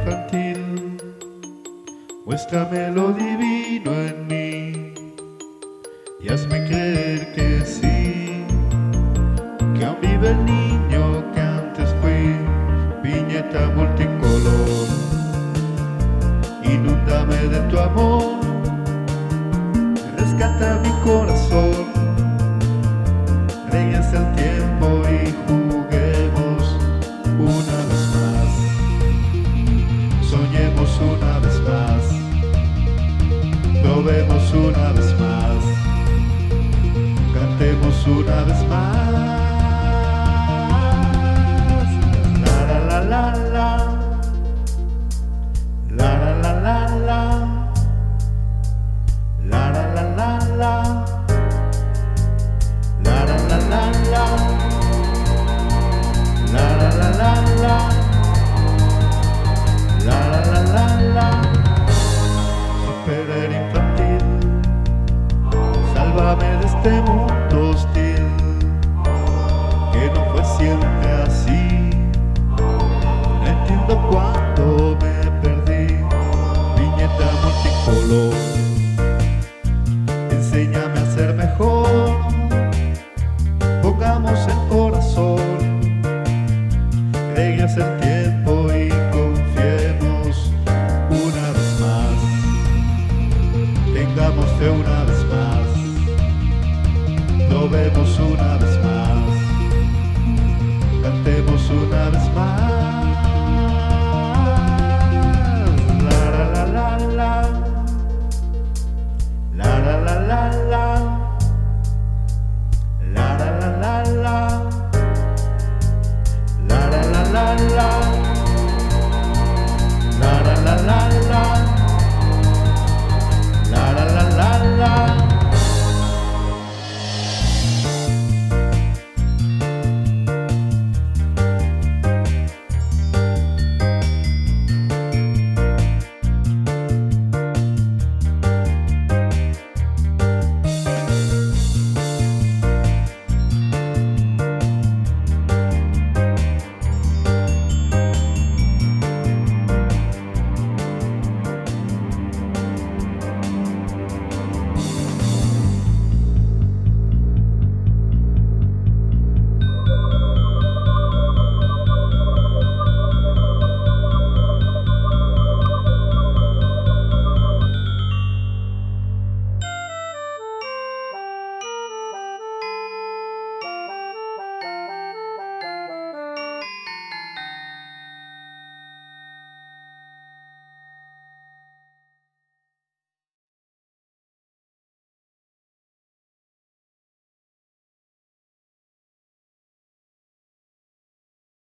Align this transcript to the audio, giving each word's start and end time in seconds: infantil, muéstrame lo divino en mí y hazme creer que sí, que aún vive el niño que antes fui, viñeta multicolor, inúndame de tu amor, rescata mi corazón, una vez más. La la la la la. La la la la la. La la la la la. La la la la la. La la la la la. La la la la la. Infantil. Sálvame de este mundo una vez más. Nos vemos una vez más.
infantil, 0.00 0.96
muéstrame 2.24 2.90
lo 2.90 3.12
divino 3.12 3.92
en 3.92 4.26
mí 4.26 4.94
y 6.20 6.28
hazme 6.32 6.64
creer 6.66 7.32
que 7.32 7.64
sí, 7.64 8.44
que 9.76 9.84
aún 9.84 9.96
vive 10.00 10.30
el 10.30 10.44
niño 10.44 11.24
que 11.34 11.40
antes 11.40 11.94
fui, 12.00 12.36
viñeta 13.02 13.68
multicolor, 13.76 14.88
inúndame 16.62 17.36
de 17.36 17.60
tu 17.70 17.78
amor, 17.78 18.40
rescata 20.16 20.80
mi 20.82 20.90
corazón, 21.04 21.89
una 37.72 38.42
vez 38.42 38.66
más. 38.68 38.96
La 42.42 42.56
la 42.66 42.78
la 42.80 43.00
la 43.00 43.22
la. 43.54 43.68
La 45.90 46.10
la 46.18 46.30
la 46.42 46.52
la 46.60 46.76
la. 47.06 47.20
La 49.44 49.70
la 49.70 49.84
la 49.94 50.02
la 50.02 50.30
la. 50.56 50.72
La 53.04 53.16
la 53.24 53.36
la 53.48 53.58
la 53.70 53.82
la. 54.10 54.24
La 56.52 56.66
la 56.76 56.88
la 56.90 57.08
la 57.20 57.32
la. 57.62 57.76
La 60.04 60.16
la 60.28 60.40
la 60.50 60.60
la 60.74 60.86
la. 61.14 61.28
Infantil. 63.60 64.24
Sálvame 65.94 66.48
de 66.58 66.66
este 66.66 66.92
mundo 67.02 67.19
una 94.68 95.04
vez 95.04 95.24
más. 95.24 95.66
Nos 97.48 97.70
vemos 97.70 98.18
una 98.18 98.58
vez 98.58 98.78
más. 98.82 98.89